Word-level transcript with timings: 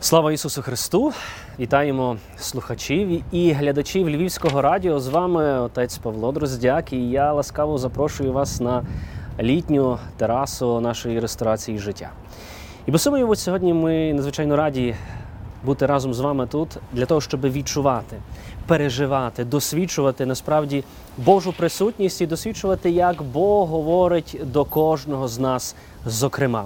Слава 0.00 0.32
Ісусу 0.32 0.62
Христу! 0.62 1.12
Вітаємо 1.58 2.16
слухачів 2.38 3.22
і 3.32 3.52
глядачів 3.52 4.08
Львівського 4.08 4.62
радіо. 4.62 5.00
З 5.00 5.08
вами 5.08 5.60
отець 5.60 5.98
Павло 5.98 6.32
Дроздяк, 6.32 6.92
і 6.92 7.10
я 7.10 7.32
ласкаво 7.32 7.78
запрошую 7.78 8.32
вас 8.32 8.60
на 8.60 8.84
літню 9.40 9.98
терасу 10.16 10.80
нашої 10.80 11.20
ресторації 11.20 11.78
життя. 11.78 12.10
І 12.86 12.90
безумовно, 12.90 13.36
сьогодні 13.36 13.74
ми 13.74 14.12
надзвичайно 14.14 14.56
раді 14.56 14.94
бути 15.64 15.86
разом 15.86 16.14
з 16.14 16.20
вами 16.20 16.46
тут 16.46 16.68
для 16.92 17.06
того, 17.06 17.20
щоб 17.20 17.40
відчувати, 17.40 18.16
переживати, 18.66 19.44
досвідчувати 19.44 20.26
насправді 20.26 20.84
Божу 21.18 21.52
присутність 21.52 22.20
і 22.20 22.26
досвідчувати, 22.26 22.90
як 22.90 23.22
Бог 23.22 23.68
говорить 23.68 24.40
до 24.44 24.64
кожного 24.64 25.28
з 25.28 25.38
нас, 25.38 25.76
зокрема. 26.06 26.64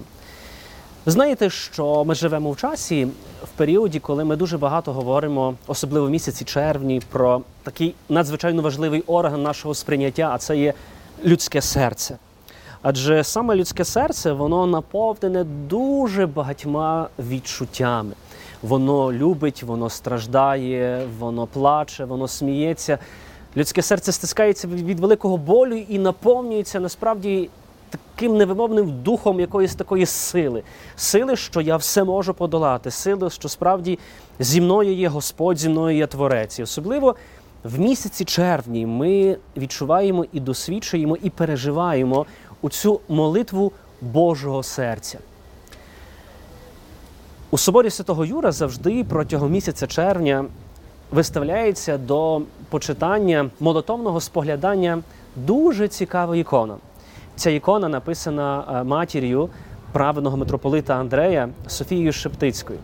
Знаєте, 1.07 1.51
що 1.51 2.05
ми 2.05 2.15
живемо 2.15 2.51
в 2.51 2.57
часі 2.57 3.05
в 3.45 3.49
періоді, 3.57 4.01
коли 4.01 4.25
ми 4.25 4.37
дуже 4.37 4.59
багато 4.59 4.93
говоримо, 4.93 5.55
особливо 5.67 6.07
в 6.07 6.11
місяці 6.11 6.45
червні, 6.45 7.03
про 7.11 7.43
такий 7.63 7.95
надзвичайно 8.09 8.63
важливий 8.63 9.03
орган 9.07 9.43
нашого 9.43 9.75
сприйняття, 9.75 10.31
а 10.33 10.39
це 10.39 10.57
є 10.57 10.75
людське 11.25 11.61
серце. 11.61 12.19
Адже 12.83 13.25
саме 13.25 13.57
людське 13.57 13.85
серце 13.85 14.33
воно 14.33 14.67
наповнене 14.67 15.45
дуже 15.45 16.27
багатьма 16.27 17.09
відчуттями. 17.19 18.13
Воно 18.63 19.13
любить, 19.13 19.63
воно 19.63 19.91
страждає, 19.91 21.07
воно 21.19 21.47
плаче, 21.47 22.05
воно 22.05 22.29
сміється. 22.29 22.99
Людське 23.57 23.83
серце 23.83 24.13
стискається 24.13 24.69
від 24.69 25.01
великого 25.01 25.37
болю 25.37 25.77
і 25.77 25.99
наповнюється 25.99 26.81
насправді 26.81 27.51
таким 27.91 28.37
невимовним 28.37 29.03
духом 29.03 29.41
якоїсь 29.41 29.75
такої 29.75 30.07
сили, 30.07 30.63
сили, 30.97 31.37
що 31.37 31.61
я 31.61 31.77
все 31.77 32.05
можу 32.05 32.35
подолати, 32.35 32.91
сили, 32.91 33.31
що 33.31 33.49
справді 33.49 33.99
зі 34.39 34.61
мною 34.61 34.95
є 34.95 35.09
Господь, 35.09 35.59
зі 35.59 35.69
мною 35.69 35.97
є 35.97 36.07
Творець. 36.07 36.59
І 36.59 36.63
Особливо 36.63 37.17
в 37.65 37.79
місяці 37.81 38.25
червні 38.25 38.87
ми 38.87 39.37
відчуваємо 39.57 40.27
і 40.33 40.41
досвідчуємо, 40.41 41.17
і 41.23 41.31
переживаємо 41.31 42.27
у 42.63 42.71
цю 42.71 43.01
молитву 43.09 43.73
Божого 44.01 44.63
серця. 44.63 45.19
У 47.51 47.59
соборі 47.59 47.91
Святого 47.91 48.25
Юра 48.25 48.53
завжди 48.53 49.05
протягом 49.05 49.51
місяця 49.51 49.87
червня 49.87 50.45
виставляється 51.11 51.99
до 51.99 52.43
почитання 52.69 53.51
молотовного 53.61 54.21
споглядання 54.21 55.03
дуже 55.37 55.89
цікава 55.89 56.37
ікона. 56.37 56.77
Ця 57.41 57.51
ікона 57.51 57.89
написана 57.89 58.83
матір'ю 58.87 59.49
праведного 59.93 60.37
митрополита 60.37 60.95
Андрея 60.95 61.49
Софією 61.67 62.13
Шептицькою. 62.13 62.79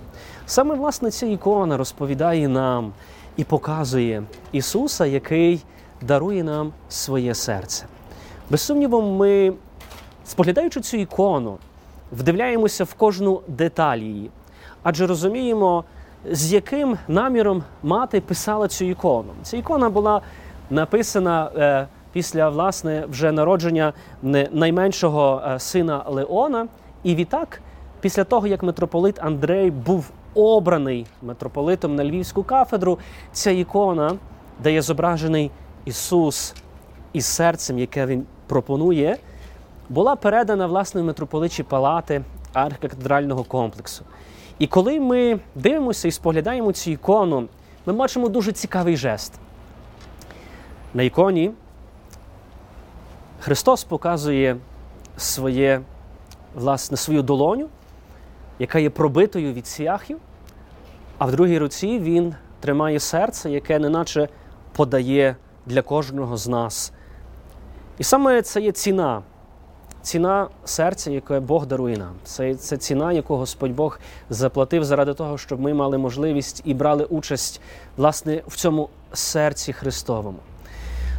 Саме 0.47 0.75
власне 0.75 1.11
ця 1.11 1.27
ікона 1.27 1.77
розповідає 1.77 2.49
нам 2.49 2.93
і 3.37 3.45
показує 3.45 4.23
Ісуса, 4.53 5.07
який 5.07 5.63
дарує 6.03 6.45
нам 6.45 6.73
своє 6.89 7.35
серце. 7.35 7.87
Без 8.51 8.61
сумніву, 8.61 9.03
ми, 9.03 9.53
споглядаючи 10.25 10.81
цю 10.81 10.97
ікону, 10.97 11.59
вдивляємося 12.13 12.85
в 12.85 12.95
кожну 12.95 13.41
деталь 13.49 13.99
її, 13.99 14.31
адже 14.83 15.07
розуміємо, 15.07 15.85
з 16.31 16.53
яким 16.53 16.99
наміром 17.09 17.63
мати 17.83 18.21
писала 18.21 18.69
цю 18.69 18.85
ікону. 18.85 19.33
Ця 19.43 19.57
ікона 19.57 19.91
була 19.91 20.21
написана 20.71 21.51
е, 21.57 21.87
після 22.17 22.49
власне 22.49 23.05
вже 23.09 23.33
народження 23.33 23.93
найменшого 24.53 25.43
е, 25.47 25.59
сина 25.59 26.05
Леона. 26.07 26.69
І 27.03 27.15
відтак, 27.15 27.61
після 28.01 28.25
того, 28.25 28.47
як 28.47 28.63
митрополит 28.63 29.19
Андрей 29.19 29.71
був 29.71 30.11
обраний 30.35 31.07
митрополитом 31.23 31.95
на 31.95 32.05
Львівську 32.05 32.43
кафедру, 32.43 32.99
ця 33.33 33.51
ікона, 33.51 34.17
де 34.63 34.73
є 34.73 34.83
зображений 34.83 35.51
Ісус 35.85 36.55
із 37.13 37.27
серцем, 37.27 37.79
яке 37.79 38.07
Він 38.07 38.27
пропонує, 38.47 39.17
була 39.89 40.17
передана 40.17 40.67
власне 40.67 41.03
в 41.03 41.05
митрополичі 41.05 41.63
палати 41.63 42.23
архікатедрального 42.53 43.45
комплексу. 43.45 44.05
І 44.59 44.67
коли 44.67 45.01
ми 45.01 45.39
дивимося 45.55 46.09
і 46.09 46.11
споглядаємо 46.11 46.73
цю 46.73 46.91
ікону, 46.91 47.49
ми 47.87 47.93
бачимо 47.93 48.29
дуже 48.29 48.53
цікавий 48.53 48.97
жест. 48.97 49.33
На 50.95 51.03
іконі 51.03 51.53
Христос 53.47 53.85
показує 53.85 54.57
своє, 55.17 55.81
власне, 56.55 56.97
свою 56.97 57.23
долоню, 57.23 57.69
яка 58.59 58.79
є 58.79 58.91
пробитою 58.91 59.53
від 59.53 59.67
сіяхів, 59.67 60.19
а 61.19 61.27
в 61.27 61.31
другій 61.33 61.59
руці 61.59 61.99
Він 61.99 62.35
тримає 62.61 63.01
серце, 63.01 63.51
яке 63.51 63.79
неначе 63.79 64.29
подає 64.73 65.37
для 65.67 65.83
кожного 65.83 66.37
з 66.37 66.49
нас. 66.49 66.93
І 67.99 68.05
саме 68.05 68.43
це 68.43 68.61
є 68.61 68.73
ціна, 68.73 69.23
ціна 70.03 70.49
серця, 70.65 71.11
яке 71.11 71.41
Бог 71.41 71.67
дарує 71.67 71.97
нам. 71.97 72.15
Це, 72.25 72.55
це 72.55 72.77
ціна, 72.77 73.13
яку 73.13 73.37
Господь 73.37 73.75
Бог 73.75 74.01
заплатив 74.31 74.85
заради 74.85 75.15
того, 75.15 75.39
щоб 75.39 75.61
ми 75.61 75.75
мали 75.75 75.99
можливість 75.99 76.63
і 76.65 76.75
брали 76.75 77.05
участь 77.05 77.61
власне, 77.97 78.43
в 78.47 78.57
цьому 78.57 78.89
серці 79.13 79.73
Христовому. 79.73 80.39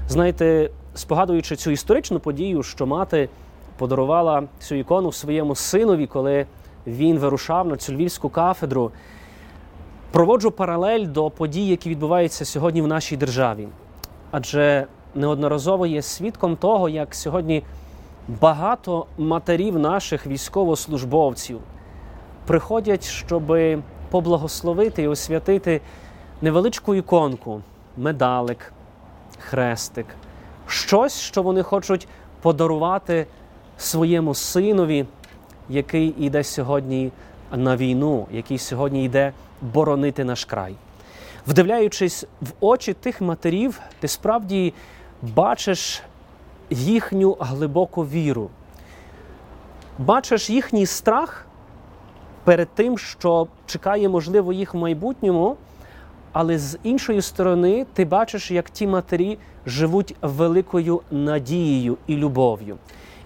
Знаєте, 0.10 0.70
спогадуючи 0.98 1.56
цю 1.56 1.72
історичну 1.72 2.20
подію, 2.20 2.64
що 2.64 2.86
мати 2.86 3.30
подарувала 3.78 4.44
цю 4.60 4.76
ікону 4.76 5.12
своєму 5.12 5.56
синові, 5.56 6.08
коли 6.08 6.46
він 6.88 7.20
вирушав 7.20 7.68
на 7.68 7.78
цю 7.78 7.94
львівську 7.94 8.30
кафедру, 8.30 8.92
проводжу 10.12 10.50
паралель 10.50 11.06
до 11.06 11.30
подій, 11.30 11.68
які 11.68 11.90
відбуваються 11.90 12.46
сьогодні 12.46 12.82
в 12.82 12.88
нашій 12.88 13.18
державі. 13.18 13.68
Адже 14.32 14.86
неодноразово 15.16 15.86
є 15.86 16.02
свідком 16.02 16.56
того, 16.56 16.90
як 16.90 17.16
сьогодні 17.16 17.64
багато 18.42 19.06
матерів 19.18 19.80
наших 19.80 20.28
військовослужбовців 20.28 21.60
приходять, 22.46 23.04
щоб 23.04 23.58
поблагословити 24.10 25.04
і 25.04 25.08
освятити 25.08 25.82
невеличку 26.42 26.96
іконку, 26.96 27.62
медалик, 27.98 28.74
хрестик 29.40 30.06
щось, 30.68 31.20
що 31.20 31.44
вони 31.44 31.64
хочуть 31.64 32.08
подарувати 32.42 33.28
своєму 33.78 34.36
синові, 34.36 35.06
який 35.70 36.16
йде 36.18 36.44
сьогодні 36.44 37.12
на 37.52 37.78
війну, 37.78 38.28
який 38.32 38.58
сьогодні 38.58 39.06
йде 39.06 39.34
боронити 39.62 40.24
наш 40.24 40.46
край. 40.46 40.76
Вдивляючись 41.48 42.26
в 42.42 42.48
очі 42.60 42.94
тих 42.94 43.22
матерів, 43.22 43.80
ти 44.00 44.08
справді 44.08 44.74
бачиш 45.22 46.02
їхню 46.70 47.38
глибоку 47.40 48.06
віру, 48.06 48.50
бачиш 50.00 50.50
їхній 50.50 50.86
страх 50.86 51.46
перед 52.44 52.70
тим, 52.70 52.98
що 52.98 53.48
чекає, 53.66 54.10
можливо, 54.10 54.54
їх 54.54 54.74
в 54.74 54.78
майбутньому. 54.78 55.58
Але 56.40 56.58
з 56.58 56.78
іншої 56.84 57.22
сторони, 57.22 57.86
ти 57.94 58.06
бачиш, 58.06 58.52
як 58.52 58.70
ті 58.70 58.88
матері 58.88 59.38
живуть 59.66 60.16
великою 60.22 61.02
надією 61.12 61.98
і 62.08 62.16
любов'ю. 62.16 62.78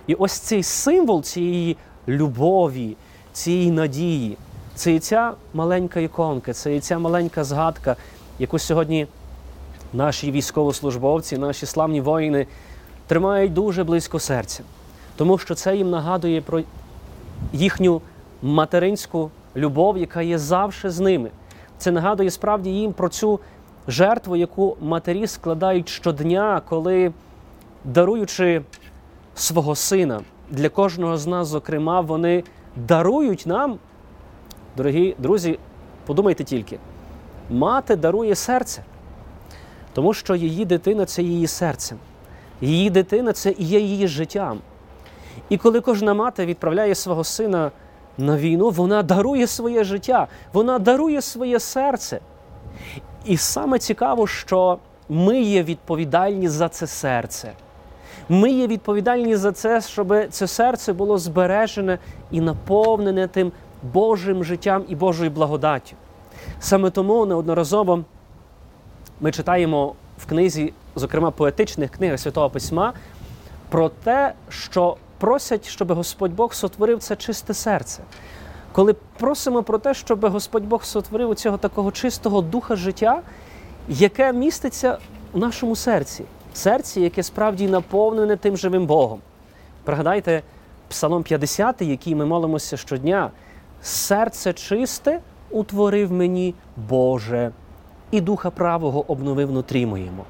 І 0.07 0.13
ось 0.13 0.31
цей 0.31 0.63
символ 0.63 1.23
цієї 1.23 1.77
любові, 2.07 2.95
цієї 3.33 3.71
надії, 3.71 4.37
це 4.75 4.93
і 4.93 4.99
ця 4.99 5.33
маленька 5.53 5.99
іконка, 5.99 6.53
це 6.53 6.75
і 6.75 6.79
ця 6.79 6.99
маленька 6.99 7.43
згадка, 7.43 7.95
яку 8.39 8.59
сьогодні 8.59 9.07
наші 9.93 10.31
військовослужбовці, 10.31 11.37
наші 11.37 11.65
славні 11.65 12.01
воїни 12.01 12.47
тримають 13.07 13.53
дуже 13.53 13.83
близько 13.83 14.19
серця, 14.19 14.63
тому 15.15 15.37
що 15.37 15.55
це 15.55 15.75
їм 15.75 15.89
нагадує 15.89 16.41
про 16.41 16.61
їхню 17.53 18.01
материнську 18.41 19.29
любов, 19.55 19.97
яка 19.97 20.21
є 20.21 20.37
завжди 20.37 20.89
з 20.89 20.99
ними. 20.99 21.29
Це 21.81 21.91
нагадує 21.91 22.31
справді 22.31 22.69
їм 22.69 22.93
про 22.93 23.09
цю 23.09 23.39
жертву, 23.87 24.35
яку 24.35 24.77
матері 24.81 25.27
складають 25.27 25.89
щодня, 25.89 26.61
коли, 26.69 27.13
даруючи 27.85 28.61
свого 29.35 29.75
сина. 29.75 30.21
Для 30.49 30.69
кожного 30.69 31.17
з 31.17 31.27
нас, 31.27 31.47
зокрема, 31.47 32.01
вони 32.01 32.43
дарують 32.75 33.45
нам, 33.45 33.79
дорогі 34.77 35.15
друзі, 35.17 35.59
подумайте 36.05 36.43
тільки, 36.43 36.77
мати 37.49 37.95
дарує 37.95 38.35
серце, 38.35 38.83
тому 39.93 40.13
що 40.13 40.35
її 40.35 40.65
дитина 40.65 41.05
це 41.05 41.21
її 41.23 41.47
серце, 41.47 41.95
її 42.61 42.89
дитина 42.89 43.33
це 43.33 43.55
є 43.57 43.79
її 43.79 44.07
життям. 44.07 44.59
І 45.49 45.57
коли 45.57 45.81
кожна 45.81 46.13
мати 46.13 46.45
відправляє 46.45 46.95
свого 46.95 47.23
сина 47.23 47.71
на 48.17 48.37
війну, 48.37 48.69
вона 48.69 49.03
дарує 49.03 49.47
своє 49.47 49.83
життя, 49.83 50.27
вона 50.53 50.79
дарує 50.79 51.21
своє 51.21 51.59
серце. 51.59 52.19
І 53.25 53.37
саме 53.37 53.79
цікаво, 53.79 54.27
що 54.27 54.77
ми 55.09 55.41
є 55.41 55.63
відповідальні 55.63 56.47
за 56.47 56.69
це 56.69 56.87
серце. 56.87 57.51
Ми 58.29 58.51
є 58.51 58.67
відповідальні 58.67 59.35
за 59.35 59.51
це, 59.51 59.81
щоб 59.81 60.15
це 60.29 60.47
серце 60.47 60.93
було 60.93 61.17
збережене 61.17 61.97
і 62.31 62.41
наповнене 62.41 63.27
тим 63.27 63.51
Божим 63.93 64.43
життям 64.43 64.83
і 64.87 64.95
Божою 64.95 65.31
благодаттю. 65.31 65.95
Саме 66.59 66.89
тому 66.89 67.25
неодноразово 67.25 68.03
ми 69.21 69.31
читаємо 69.31 69.95
в 70.17 70.25
книзі, 70.25 70.73
зокрема 70.95 71.31
поетичних 71.31 71.91
книгах 71.91 72.19
Святого 72.19 72.49
Письма, 72.49 72.93
про 73.69 73.89
те, 73.89 74.33
що 74.49 74.97
просять, 75.21 75.67
щоб 75.67 75.91
Господь 75.91 76.35
Бог 76.35 76.53
сотворив 76.53 76.99
це 76.99 77.15
чисте 77.15 77.53
серце. 77.53 78.03
Коли 78.71 78.93
просимо 78.93 79.63
про 79.63 79.77
те, 79.77 79.93
щоб 79.93 80.25
Господь 80.25 80.65
Бог 80.65 80.83
сотворив 80.83 81.29
у 81.29 81.35
цього 81.35 81.57
такого 81.57 81.91
чистого 81.91 82.41
духа 82.41 82.75
життя, 82.75 83.21
яке 83.89 84.33
міститься 84.33 84.97
в 85.33 85.37
нашому 85.37 85.75
серці, 85.75 86.23
серці, 86.53 87.01
яке 87.01 87.23
справді 87.23 87.67
наповнене 87.67 88.37
тим 88.37 88.57
живим 88.57 88.85
Богом. 88.85 89.19
Пригадайте 89.83 90.41
Псалом 90.89 91.23
50, 91.23 91.81
який 91.81 92.15
ми 92.15 92.25
молимося 92.25 92.77
щодня. 92.77 93.31
Серце 93.81 94.53
чисте 94.53 95.19
утворив 95.49 96.11
мені 96.11 96.55
Боже, 96.77 97.51
і 98.11 98.21
духа 98.21 98.49
правого 98.49 99.11
обновив 99.11 99.47
внутрі 99.47 99.85
моєму. 99.85 100.23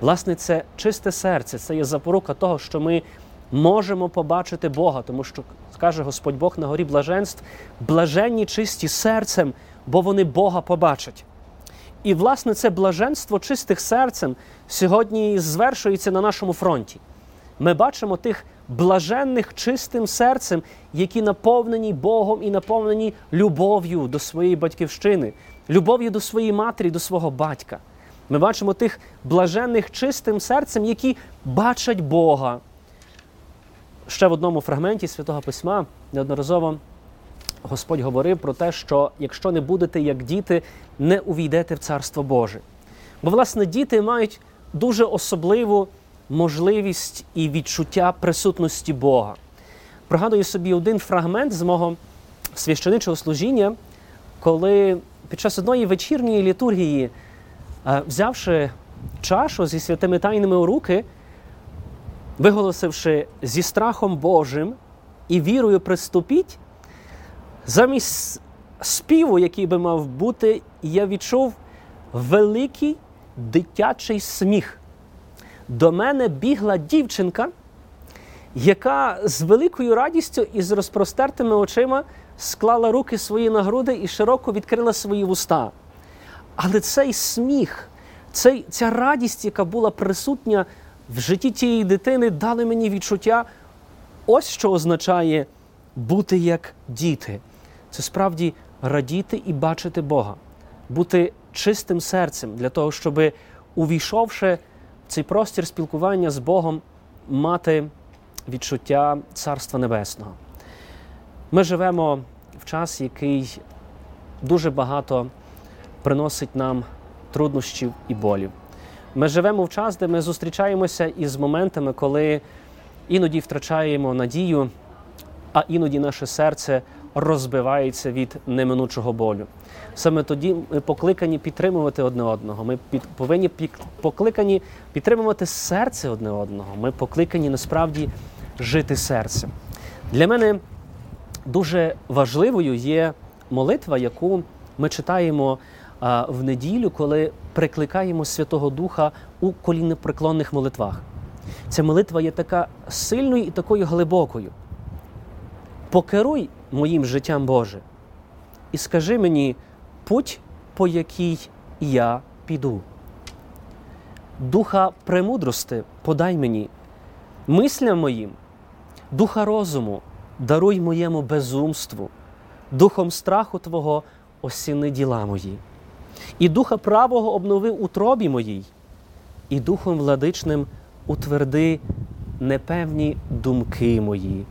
Власне, 0.00 0.34
це 0.34 0.64
чисте 0.76 1.12
серце, 1.12 1.58
це 1.58 1.76
є 1.76 1.84
запорука 1.84 2.34
того, 2.34 2.58
що 2.58 2.80
ми 2.80 3.02
можемо 3.52 4.08
побачити 4.08 4.68
Бога, 4.68 5.02
тому 5.02 5.24
що 5.24 5.42
скаже 5.74 6.02
Господь 6.02 6.38
Бог 6.38 6.58
на 6.58 6.66
горі 6.66 6.84
блаженств, 6.84 7.42
блаженні 7.80 8.46
чисті 8.46 8.88
серцем, 8.88 9.52
бо 9.86 10.00
вони 10.00 10.24
Бога 10.24 10.60
побачать. 10.60 11.24
І, 12.02 12.14
власне, 12.14 12.54
це 12.54 12.70
блаженство 12.70 13.38
чистих 13.38 13.80
серцем 13.80 14.36
сьогодні 14.68 15.38
звершується 15.38 16.10
на 16.10 16.20
нашому 16.20 16.52
фронті. 16.52 17.00
Ми 17.58 17.74
бачимо 17.74 18.16
тих 18.16 18.44
блаженних 18.68 19.54
чистим 19.54 20.06
серцем, 20.06 20.62
які 20.92 21.22
наповнені 21.22 21.92
Богом 21.92 22.42
і 22.42 22.50
наповнені 22.50 23.14
любов'ю 23.32 24.08
до 24.08 24.18
своєї 24.18 24.56
батьківщини, 24.56 25.32
любов'ю 25.70 26.10
до 26.10 26.20
своєї 26.20 26.52
матері, 26.52 26.90
до 26.90 26.98
свого 26.98 27.30
батька. 27.30 27.78
Ми 28.28 28.38
бачимо 28.38 28.72
тих 28.72 29.00
блаженних 29.24 29.90
чистим 29.90 30.40
серцем, 30.40 30.84
які 30.84 31.16
бачать 31.44 32.00
Бога. 32.00 32.60
Ще 34.08 34.26
в 34.26 34.32
одному 34.32 34.60
фрагменті 34.60 35.08
Святого 35.08 35.40
Письма 35.40 35.86
неодноразово 36.12 36.78
Господь 37.62 38.00
говорив 38.00 38.38
про 38.38 38.52
те, 38.52 38.72
що 38.72 39.10
якщо 39.18 39.52
не 39.52 39.60
будете 39.60 40.00
як 40.00 40.22
діти, 40.22 40.62
не 40.98 41.18
увійдете 41.18 41.74
в 41.74 41.78
Царство 41.78 42.22
Боже. 42.22 42.60
Бо, 43.22 43.30
власне, 43.30 43.66
діти 43.66 44.02
мають 44.02 44.40
дуже 44.72 45.04
особливу 45.04 45.88
можливість 46.30 47.24
і 47.34 47.48
відчуття 47.48 48.14
присутності 48.20 48.92
Бога. 48.92 49.34
Пригадую 50.08 50.44
собі 50.44 50.74
один 50.74 50.98
фрагмент 50.98 51.52
з 51.52 51.62
мого 51.62 51.96
священичого 52.54 53.16
служіння, 53.16 53.72
коли 54.40 54.98
під 55.28 55.40
час 55.40 55.58
одної 55.58 55.86
вечірньої 55.86 56.42
літургії, 56.42 57.10
е, 57.86 58.02
взявши 58.06 58.70
чашу 59.20 59.66
зі 59.66 59.80
святими 59.80 60.18
тайними 60.18 60.56
у 60.56 60.66
руки, 60.66 61.04
виголосивши 62.38 63.26
зі 63.42 63.62
страхом 63.62 64.16
Божим 64.16 64.74
і 65.28 65.40
вірою 65.40 65.80
приступіть, 65.80 66.58
замість 67.66 68.40
співу, 68.80 69.38
який 69.38 69.66
би 69.66 69.78
мав 69.78 70.06
бути, 70.06 70.62
я 70.82 71.06
відчув 71.06 71.54
великий 72.12 72.96
дитячий 73.36 74.20
сміх. 74.20 74.78
До 75.68 75.92
мене 75.92 76.28
бігла 76.28 76.76
дівчинка, 76.76 77.48
яка 78.54 79.18
з 79.24 79.42
великою 79.42 79.94
радістю 79.94 80.46
і 80.52 80.62
з 80.62 80.72
розпростертими 80.72 81.56
очима 81.56 82.04
склала 82.38 82.92
руки 82.92 83.18
свої 83.18 83.50
на 83.50 83.62
груди 83.62 84.00
і 84.02 84.08
широко 84.08 84.52
відкрила 84.52 84.92
свої 84.92 85.24
вуста. 85.24 85.70
Але 86.56 86.80
цей 86.80 87.12
сміх, 87.12 87.88
цей, 88.32 88.64
ця 88.70 88.90
радість, 88.90 89.44
яка 89.44 89.64
була 89.64 89.90
присутня 89.90 90.66
в 91.08 91.20
житті 91.20 91.50
тієї 91.50 91.84
дитини, 91.84 92.30
дали 92.30 92.64
мені 92.64 92.90
відчуття, 92.90 93.44
ось 94.26 94.48
що 94.48 94.70
означає 94.70 95.46
бути 95.96 96.38
як 96.38 96.74
діти. 96.88 97.40
Це 97.90 98.02
справді 98.02 98.54
радіти 98.82 99.42
і 99.46 99.52
бачити 99.52 100.02
Бога, 100.02 100.34
бути 100.88 101.32
чистим 101.52 102.00
серцем 102.00 102.56
для 102.56 102.68
того, 102.68 102.92
щоб, 102.92 103.32
увійшовши 103.74 104.58
в 105.08 105.12
цей 105.12 105.24
простір 105.24 105.66
спілкування 105.66 106.30
з 106.30 106.38
Богом, 106.38 106.82
мати 107.28 107.84
відчуття 108.48 109.18
Царства 109.34 109.78
Небесного. 109.78 110.32
Ми 111.52 111.64
живемо 111.64 112.20
в 112.60 112.64
час, 112.64 113.00
який 113.00 113.58
дуже 114.42 114.70
багато 114.70 115.26
приносить 116.02 116.56
нам 116.56 116.84
труднощів 117.32 117.92
і 118.08 118.14
болів. 118.14 118.50
Ми 119.16 119.28
живемо 119.28 119.64
в 119.64 119.68
час, 119.68 119.98
де 119.98 120.06
ми 120.06 120.20
зустрічаємося 120.20 121.06
із 121.06 121.36
моментами, 121.36 121.92
коли 121.92 122.40
іноді 123.08 123.40
втрачаємо 123.40 124.14
надію, 124.14 124.70
а 125.52 125.64
іноді 125.68 125.98
наше 125.98 126.26
серце 126.26 126.82
розбивається 127.14 128.12
від 128.12 128.36
неминучого 128.46 129.12
болю. 129.12 129.46
Саме 129.94 130.22
тоді 130.22 130.56
ми 130.70 130.80
покликані 130.80 131.38
підтримувати 131.38 132.02
одне 132.02 132.22
одного. 132.22 132.64
Ми 132.64 132.78
під, 132.90 133.02
повинні 133.02 133.48
під, 133.48 133.70
покликані 134.00 134.62
підтримувати 134.92 135.46
серце 135.46 136.08
одне 136.08 136.30
одного. 136.30 136.76
Ми 136.76 136.92
покликані 136.92 137.50
насправді 137.50 138.08
жити 138.60 138.96
серцем. 138.96 139.50
Для 140.12 140.26
мене 140.26 140.58
дуже 141.46 141.94
важливою 142.08 142.74
є 142.74 143.12
молитва, 143.50 143.98
яку 143.98 144.42
ми 144.78 144.88
читаємо 144.88 145.58
в 146.00 146.42
неділю, 146.42 146.90
коли 146.90 147.32
прикликаємо 147.52 148.24
Святого 148.24 148.70
Духа 148.70 149.12
у 149.40 149.52
коліннопреклонних 149.52 150.52
молитвах. 150.52 151.02
Ця 151.68 151.82
молитва 151.82 152.20
є 152.20 152.30
така 152.30 152.68
сильною 152.88 153.42
і 153.44 153.50
такою 153.50 153.86
глибокою. 153.86 154.50
Покеруй 155.90 156.48
моїм 156.72 157.04
життям 157.04 157.46
Боже, 157.46 157.80
і 158.72 158.78
скажи 158.78 159.18
мені 159.18 159.56
путь, 160.04 160.40
по 160.74 160.86
якій 160.86 161.38
я 161.80 162.20
піду. 162.46 162.80
Духа 164.40 164.90
премудрости 165.04 165.84
подай 166.02 166.36
мені, 166.36 166.68
мислям 167.46 167.98
моїм, 167.98 168.30
духа 169.10 169.44
розуму, 169.44 170.02
даруй 170.38 170.80
моєму 170.80 171.22
безумству, 171.22 172.10
духом 172.72 173.10
страху 173.10 173.58
Твого 173.58 174.02
осіни 174.42 174.90
діла 174.90 175.26
мої, 175.26 175.58
і 176.38 176.48
духа 176.48 176.76
правого 176.76 177.34
обнови 177.34 177.70
утробі 177.70 178.28
моїй, 178.28 178.64
і 179.48 179.60
духом 179.60 179.98
владичним 179.98 180.66
утверди 181.06 181.80
непевні 182.40 183.16
думки 183.30 184.00
мої 184.00 184.46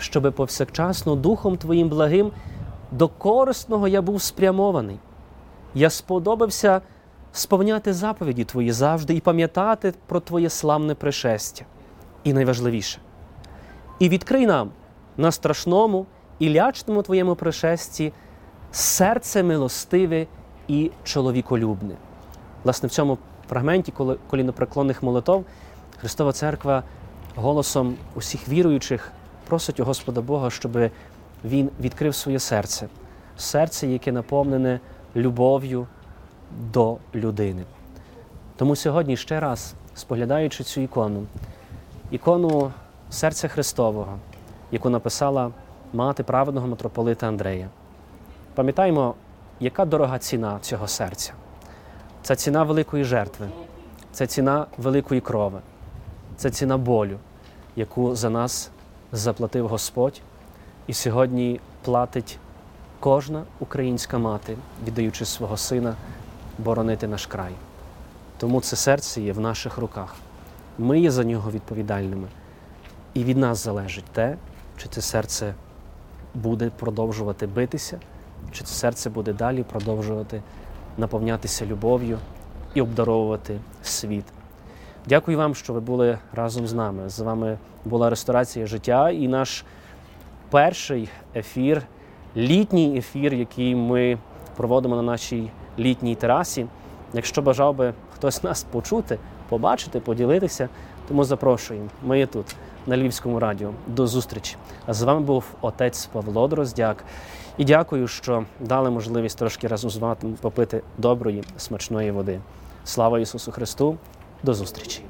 щоби 0.00 0.30
повсякчасно 0.30 1.16
Духом 1.16 1.56
Твоїм 1.56 1.88
благим 1.88 2.32
до 2.92 3.08
корисного 3.08 3.88
я 3.88 4.02
був 4.02 4.22
спрямований. 4.22 4.98
Я 5.74 5.90
сподобався 5.90 6.80
сповняти 7.32 7.92
заповіді 7.92 8.44
Твої 8.44 8.72
завжди 8.72 9.14
і 9.14 9.20
пам'ятати 9.20 9.94
про 10.06 10.20
Твоє 10.20 10.50
славне 10.50 10.94
пришестя. 10.94 11.64
І 12.24 12.32
найважливіше, 12.32 12.98
і 13.98 14.08
відкрий 14.08 14.46
нам 14.46 14.70
на 15.16 15.32
страшному 15.32 16.06
і 16.38 16.52
лячному 16.52 17.02
Твоєму 17.02 17.34
пришесті 17.34 18.12
серце 18.70 19.42
милостиве 19.42 20.26
і 20.68 20.90
чоловіколюбне. 21.04 21.94
Власне, 22.64 22.86
в 22.86 22.90
цьому 22.90 23.18
фрагменті 23.48 23.92
колінопреклонних 24.30 25.02
молитов 25.02 25.44
Христова 25.98 26.32
Церква 26.32 26.82
голосом 27.36 27.96
усіх 28.14 28.48
віруючих 28.48 29.12
просить 29.46 29.80
у 29.80 29.84
Господа 29.84 30.20
Бога, 30.20 30.50
щоб 30.50 30.90
Він 31.44 31.70
відкрив 31.80 32.14
своє 32.14 32.38
серце, 32.38 32.88
серце, 33.36 33.86
яке 33.86 34.12
наповнене 34.12 34.80
любов'ю 35.16 35.86
до 36.72 36.96
людини. 37.14 37.62
Тому 38.56 38.76
сьогодні 38.76 39.16
ще 39.16 39.40
раз, 39.40 39.74
споглядаючи 39.94 40.64
цю 40.64 40.80
ікону, 40.80 41.26
ікону 42.10 42.72
серця 43.10 43.48
Христового, 43.48 44.18
яку 44.72 44.90
написала 44.90 45.50
мати 45.92 46.22
праведного 46.22 46.66
митрополита 46.66 47.28
Андрея, 47.28 47.68
пам'ятаємо, 48.54 49.14
яка 49.60 49.84
дорога 49.84 50.18
ціна 50.18 50.58
цього 50.60 50.88
серця. 50.88 51.32
Це 52.22 52.36
ціна 52.36 52.62
великої 52.62 53.04
жертви, 53.04 53.48
це 54.12 54.26
ціна 54.26 54.66
великої 54.78 55.20
крови, 55.20 55.60
це 56.36 56.50
ціна 56.50 56.78
болю, 56.78 57.18
яку 57.76 58.14
за 58.14 58.30
нас 58.30 58.70
заплатив 59.12 59.68
Господь, 59.68 60.20
і 60.86 60.92
сьогодні 60.92 61.60
платить 61.82 62.38
кожна 63.00 63.42
українська 63.60 64.18
мати, 64.18 64.56
віддаючи 64.86 65.24
свого 65.24 65.56
сина 65.56 65.94
боронити 66.58 67.08
наш 67.08 67.26
край. 67.26 67.52
Тому 68.38 68.60
це 68.60 68.76
серце 68.76 69.20
є 69.20 69.32
в 69.32 69.40
наших 69.40 69.78
руках. 69.78 70.14
Ми 70.78 71.00
є 71.00 71.10
за 71.10 71.24
нього 71.24 71.50
відповідальними. 71.50 72.28
І 73.14 73.24
від 73.24 73.36
нас 73.36 73.64
залежить 73.64 74.04
те, 74.04 74.36
чи 74.76 74.88
це 74.88 75.00
серце 75.00 75.54
буде 76.34 76.70
продовжувати 76.78 77.46
битися, 77.46 77.98
чи 78.52 78.64
це 78.64 78.74
серце 78.74 79.10
буде 79.10 79.32
далі 79.32 79.62
продовжувати 79.62 80.42
наповнятися 80.98 81.66
любов'ю 81.66 82.18
і 82.74 82.80
обдаровувати 82.80 83.58
світ. 83.82 84.24
Дякую 85.06 85.38
вам, 85.38 85.54
що 85.54 85.72
ви 85.72 85.80
були 85.80 86.18
разом 86.32 86.66
з 86.66 86.72
нами. 86.72 87.08
З 87.08 87.20
вами 87.20 87.58
була 87.84 88.10
ресторація 88.10 88.66
життя 88.66 89.10
і 89.10 89.28
наш 89.28 89.64
перший 90.50 91.08
ефір, 91.36 91.82
літній 92.36 92.98
ефір, 92.98 93.34
який 93.34 93.74
ми 93.74 94.18
проводимо 94.56 94.96
на 94.96 95.02
нашій 95.02 95.50
літній 95.78 96.14
терасі. 96.14 96.66
Якщо 97.12 97.42
бажав 97.42 97.74
би 97.74 97.94
хтось 98.14 98.42
нас 98.42 98.62
почути, 98.62 99.18
побачити, 99.48 100.00
поділитися, 100.00 100.68
тому 101.08 101.24
запрошуємо. 101.24 101.88
Ми 102.02 102.18
є 102.18 102.26
тут, 102.26 102.56
на 102.86 102.96
Львівському 102.96 103.40
радіо. 103.40 103.70
До 103.86 104.06
зустрічі. 104.06 104.56
А 104.86 104.94
з 104.94 105.02
вами 105.02 105.20
був 105.20 105.44
отець 105.60 106.06
Павло 106.06 106.48
Дроздяк. 106.48 107.04
І 107.58 107.64
дякую, 107.64 108.08
що 108.08 108.44
дали 108.60 108.90
можливість 108.90 109.38
трошки 109.38 109.68
разом 109.68 109.90
з 109.90 109.96
вами 109.96 110.16
попити 110.40 110.82
доброї, 110.98 111.44
смачної 111.56 112.10
води. 112.10 112.40
Слава 112.84 113.18
Ісусу 113.18 113.52
Христу! 113.52 113.96
До 114.42 114.54
зустрічі! 114.54 115.02